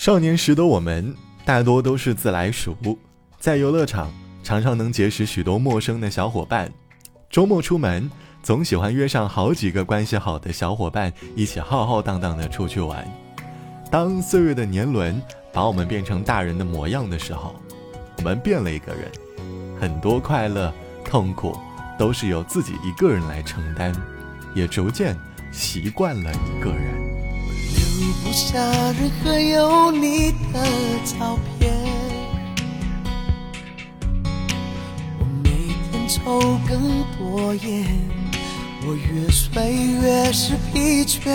[0.00, 1.14] 少年时的我们
[1.44, 2.74] 大多都是自来熟，
[3.38, 4.10] 在游乐场
[4.42, 6.72] 常常能结识许多陌生的小伙伴。
[7.28, 8.10] 周末出门，
[8.42, 13.06] 总喜欢约上好几个关系好的小伙伴，一起浩浩荡荡的出去玩。
[13.90, 15.20] 当岁月的年轮
[15.52, 17.54] 把我们变成大人的模样的时候，
[18.16, 19.06] 我们变了一个人，
[19.78, 20.72] 很多快乐、
[21.04, 21.54] 痛苦
[21.98, 23.92] 都是由自己一个人来承担，
[24.54, 25.14] 也逐渐
[25.52, 26.99] 习惯了一个人。
[28.22, 28.58] 不下
[28.92, 30.60] 任何有你的
[31.04, 31.72] 照片，
[35.18, 35.50] 我每
[35.90, 37.84] 天抽更多烟，
[38.86, 41.28] 我越睡越是疲倦，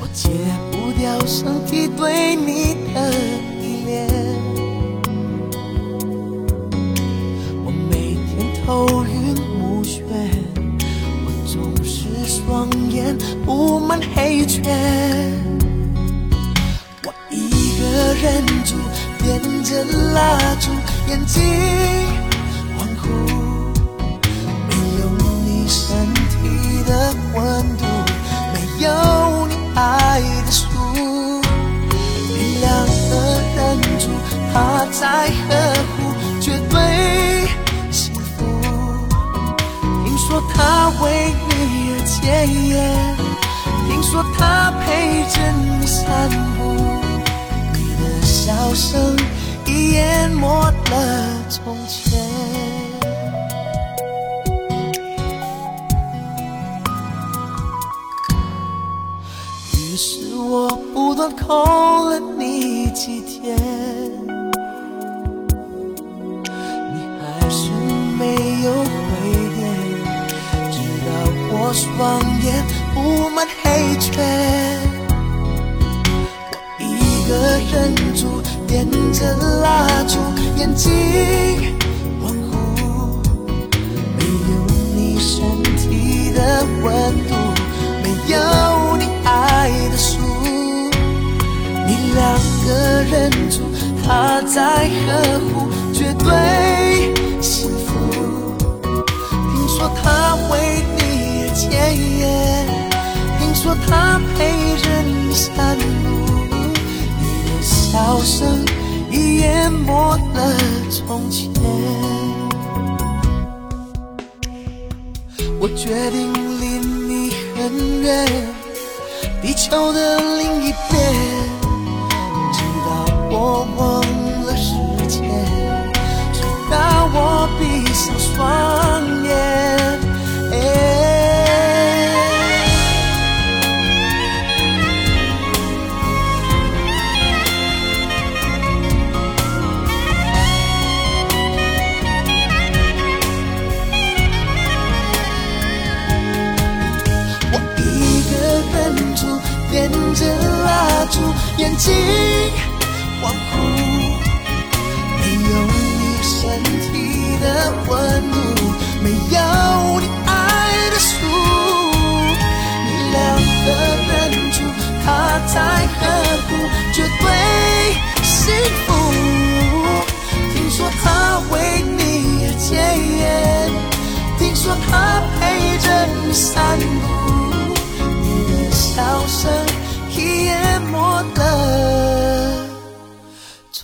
[0.00, 0.30] 我戒
[0.70, 3.12] 不掉身体对你的
[3.60, 4.08] 依恋，
[7.64, 9.04] 我每天头
[12.52, 13.16] 是双眼
[13.46, 14.62] 布满黑圈，
[17.02, 17.82] 我一个
[18.20, 18.76] 人住，
[19.22, 20.70] 点着蜡烛，
[21.08, 21.42] 眼睛
[22.76, 23.08] 恍惚，
[24.68, 25.02] 没有
[25.46, 27.40] 你身体的温
[27.78, 27.84] 度，
[28.52, 30.68] 没有你爱的书，
[32.28, 32.68] 你两
[33.08, 33.12] 个
[33.56, 34.04] 人住，
[34.52, 35.00] 他在
[40.54, 41.52] 他为你
[41.90, 42.72] 而戒烟，
[43.88, 46.60] 听说他陪着你散步，
[47.74, 49.16] 你的笑声
[49.66, 50.46] 已淹没
[50.90, 51.02] 了
[51.48, 52.20] 从前。
[59.74, 61.54] 于是我不断空
[62.08, 63.56] 了你几天，
[66.94, 67.70] 你还是
[68.18, 68.22] 没
[68.62, 68.72] 有，
[71.72, 74.12] 我双眼布满黑圈，
[76.78, 77.32] 我一个
[77.72, 80.18] 人住，点着蜡烛，
[80.58, 80.92] 眼睛
[82.20, 82.52] 恍惚，
[84.18, 84.50] 没有
[84.94, 85.40] 你身
[85.78, 86.92] 体的温
[87.26, 87.32] 度，
[88.02, 88.36] 没有
[88.98, 90.18] 你爱的书，
[91.86, 92.20] 你两
[92.66, 93.62] 个人住，
[94.04, 96.28] 他在呵护，绝对
[111.12, 111.52] 从前。
[115.60, 118.26] 我决定离你很远，
[119.42, 120.96] 地球的另一边，
[122.54, 122.56] 直
[122.86, 122.88] 到
[123.30, 123.36] 我
[123.76, 124.00] 忘
[124.46, 124.72] 了时
[125.06, 125.20] 间，
[126.32, 126.40] 直
[126.70, 126.74] 到
[127.12, 127.60] 我闭
[127.92, 128.32] 上双
[129.26, 129.41] 眼。
[151.90, 152.21] 眼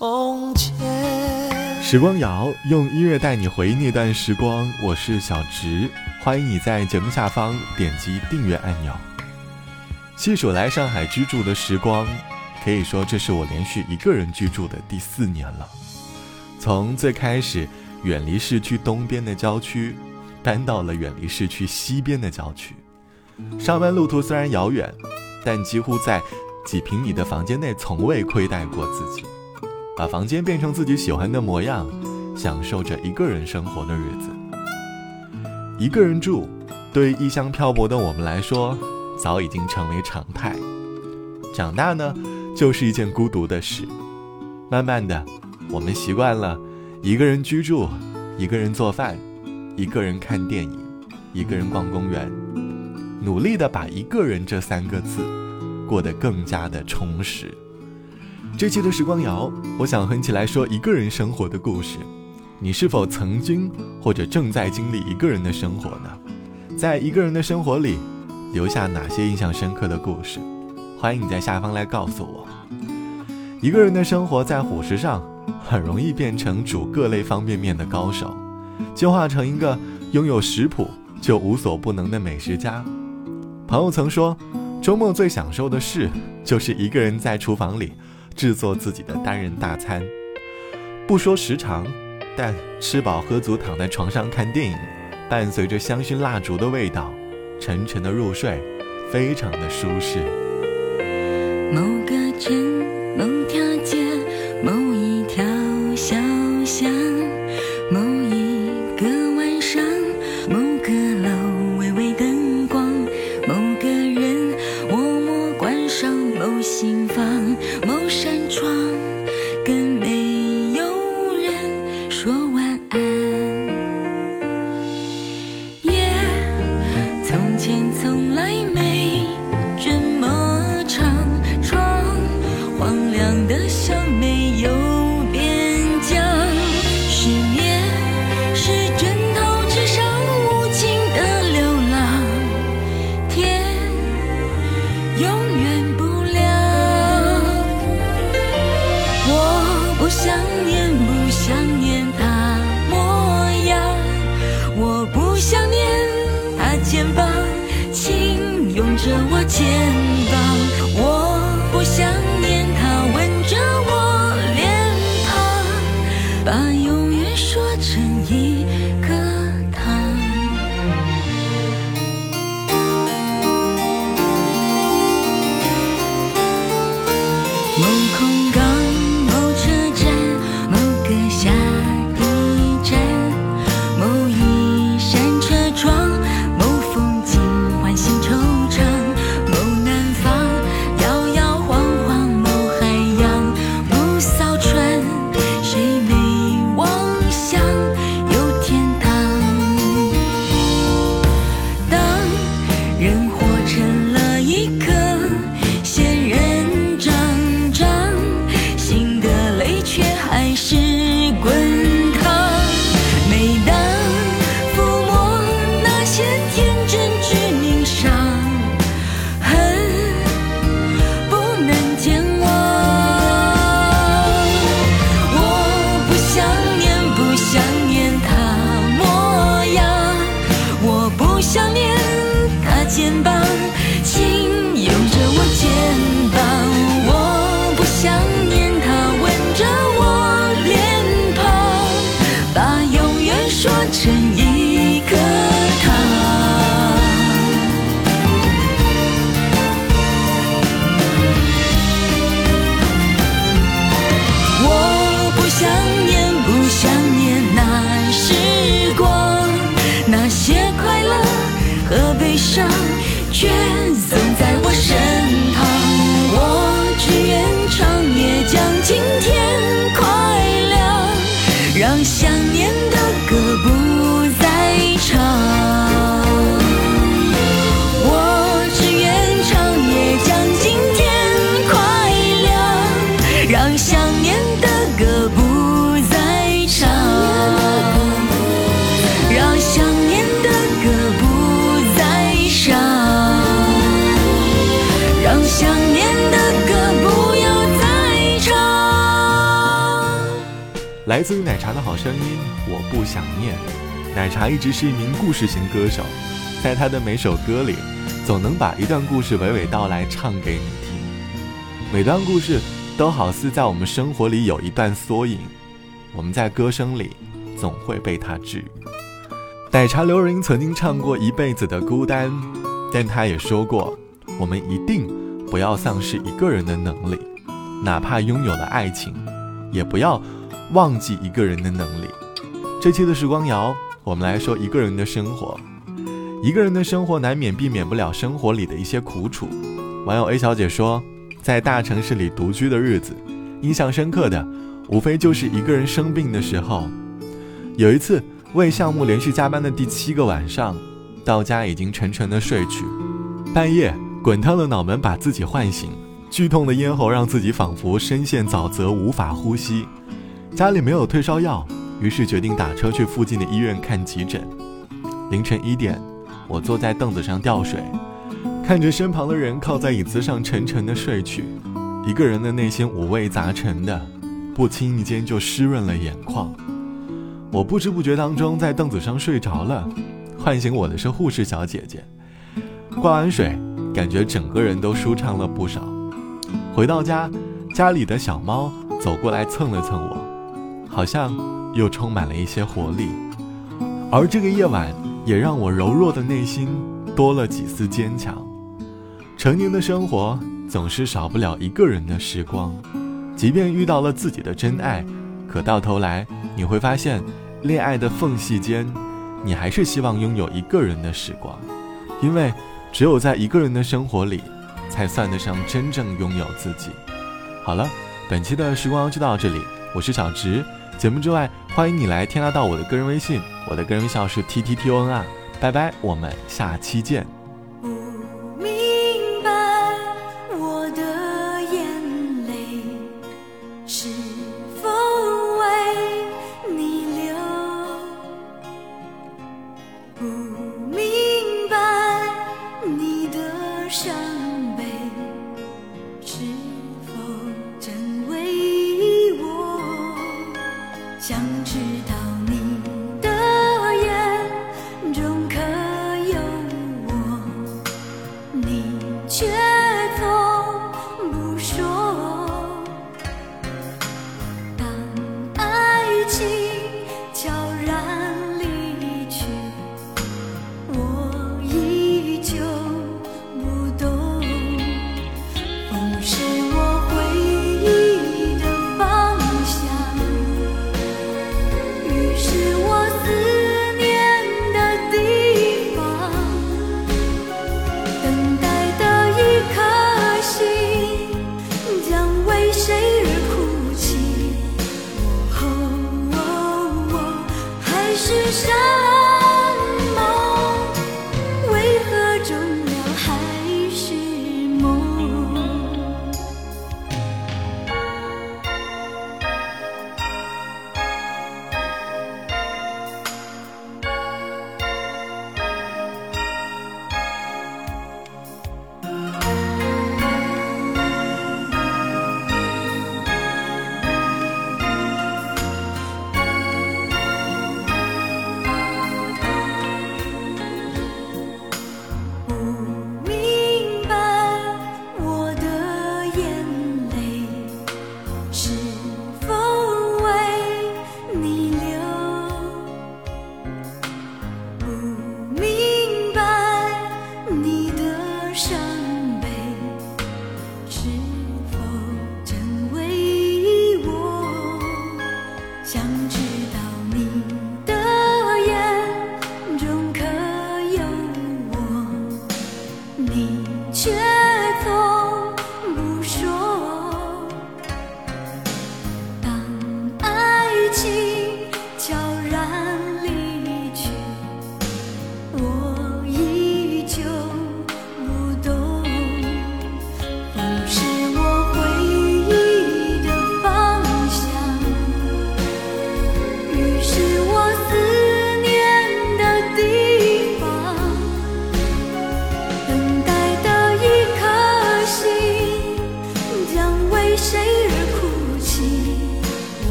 [0.00, 0.72] 从前
[1.82, 5.90] 时光谣用音乐带你回忆那段时光，我是小植，
[6.22, 8.94] 欢迎你在节目下方点击订阅按钮。
[10.16, 12.06] 细数来上海居住的时光，
[12.64, 15.68] 可以说这是我连续一个人居住的第四年了。
[16.58, 17.68] 从最开始
[18.02, 19.94] 远离市区东边的郊区，
[20.42, 22.74] 搬到了远离市区西边的郊区。
[23.58, 24.90] 上班路途虽然遥远，
[25.44, 26.22] 但几乎在
[26.64, 29.26] 几平米的房间内从未亏待过自己。
[30.00, 31.86] 把房间变成自己喜欢的模样，
[32.34, 34.30] 享受着一个人生活的日子。
[35.78, 36.48] 一个人住，
[36.90, 38.74] 对异乡漂泊的我们来说，
[39.22, 40.56] 早已经成为常态。
[41.54, 42.14] 长大呢，
[42.56, 43.86] 就是一件孤独的事。
[44.70, 45.22] 慢慢的，
[45.68, 46.58] 我们习惯了
[47.02, 47.86] 一个人居住，
[48.38, 49.18] 一个人做饭，
[49.76, 50.78] 一个人看电影，
[51.34, 52.32] 一个人逛公园，
[53.22, 55.20] 努力的把“一个人”这三个字
[55.86, 57.54] 过得更加的充实。
[58.56, 61.98] 这期的时光谣，我想和你一起来说一个人生活的故事。
[62.58, 63.70] 你是否曾经
[64.02, 66.76] 或者正在经历一个人的生活呢？
[66.76, 67.96] 在一个人的生活里，
[68.52, 70.40] 留下哪些印象深刻的故事？
[70.98, 72.46] 欢迎你在下方来告诉我。
[73.62, 75.22] 一个人的生活在伙食上，
[75.64, 78.36] 很容易变成煮各类方便面的高手，
[78.94, 79.78] 进化成一个
[80.12, 80.86] 拥有食谱
[81.20, 82.84] 就无所不能的美食家。
[83.66, 84.36] 朋友曾说，
[84.82, 86.10] 周末最享受的事
[86.44, 87.92] 就是一个人在厨房里
[88.34, 90.02] 制作自己的单人大餐。
[91.06, 91.86] 不说时长，
[92.36, 94.76] 但吃饱喝足，躺在床上看电影，
[95.28, 97.12] 伴随着香薰蜡烛的味道，
[97.60, 98.62] 沉沉的入睡，
[99.10, 100.18] 非常的舒适。
[101.72, 102.80] 某个城。
[103.18, 103.98] 某条街，
[104.62, 105.44] 某一条
[105.96, 106.16] 小
[106.64, 106.88] 巷，
[167.36, 168.64] 说成一
[169.00, 169.29] 个
[301.10, 302.38] 来自于奶茶的好声音，
[302.68, 303.56] 我不想念。
[304.14, 306.04] 奶茶一直是一名故事型歌手，
[306.62, 307.74] 在他的每首歌里，
[308.24, 311.00] 总能把一段故事娓娓道来唱给你听。
[311.92, 312.60] 每段故事
[312.96, 315.40] 都好似在我们生活里有一段缩影，
[316.14, 317.10] 我们在歌声里
[317.58, 318.64] 总会被他治愈。
[319.72, 322.30] 奶茶刘若英曾经唱过《一辈子的孤单》，
[322.94, 323.98] 但她也说过，
[324.38, 325.08] 我们一定
[325.50, 327.18] 不要丧失一个人的能力，
[327.82, 329.12] 哪怕拥有了爱情，
[329.72, 330.22] 也不要。
[330.72, 332.06] 忘记一个人的能力。
[332.80, 333.74] 这期的时光谣，
[334.04, 335.58] 我们来说一个人的生活。
[336.42, 339.48] 一个人的生活难免避免不了生活里的一些苦楚。
[340.06, 341.02] 网友 A 小姐说，
[341.42, 343.14] 在大城市里独居的日子，
[343.60, 344.46] 印象深刻的
[344.88, 346.88] 无非就是一个人生病的时候。
[347.76, 348.22] 有一次
[348.54, 350.76] 为项目连续加班的第七个晚上，
[351.24, 352.84] 到家已经沉沉的睡去，
[353.52, 355.90] 半夜滚烫的脑门把自己唤醒，
[356.30, 359.84] 剧痛的咽喉让自己仿佛深陷沼泽无法呼吸。
[360.54, 361.66] 家里没有退烧药，
[362.00, 364.46] 于是决定打车去附近的医院看急诊。
[365.30, 366.00] 凌晨一点，
[366.48, 367.80] 我坐在凳子上吊水，
[368.64, 371.44] 看着身旁的人靠在椅子上沉沉的睡去，
[372.06, 374.06] 一个人的内心五味杂陈的，
[374.54, 376.52] 不经意间就湿润了眼眶。
[377.52, 379.88] 我不知不觉当中在凳子上睡着了，
[380.38, 382.04] 唤醒我的是护士小姐姐。
[383.00, 383.56] 挂完水，
[383.94, 385.80] 感觉整个人都舒畅了不少。
[386.74, 387.30] 回到家，
[387.74, 390.19] 家里的小猫走过来蹭了蹭我，
[390.90, 391.32] 好像
[391.74, 393.08] 又充满了一些活力。
[394.10, 394.92] 而这个夜晚，
[395.24, 396.68] 也让我柔弱的内心
[397.14, 398.44] 多了几丝坚强。
[399.38, 402.74] 成年的生活总是少不了一个人的时光，
[403.36, 405.04] 即便遇到了自己的真爱，
[405.48, 407.22] 可到头来你会发现，
[407.62, 408.86] 恋爱的缝隙间，
[409.44, 411.56] 你还是希望拥有一个人的时光，
[412.20, 412.52] 因为
[412.92, 414.42] 只有在一个人的生活里，
[414.90, 416.90] 才算得上真正拥有自己。
[417.64, 417.88] 好了，
[418.28, 419.60] 本期的时光就到这里，
[419.94, 420.64] 我是小直。
[421.00, 425.24] 节目之外，欢迎你来添加到我的个人微信，我的个人微信号是 t t t o n 啊，
[425.58, 427.39] 拜拜，我们下期见。
[451.30, 452.19] 想知道。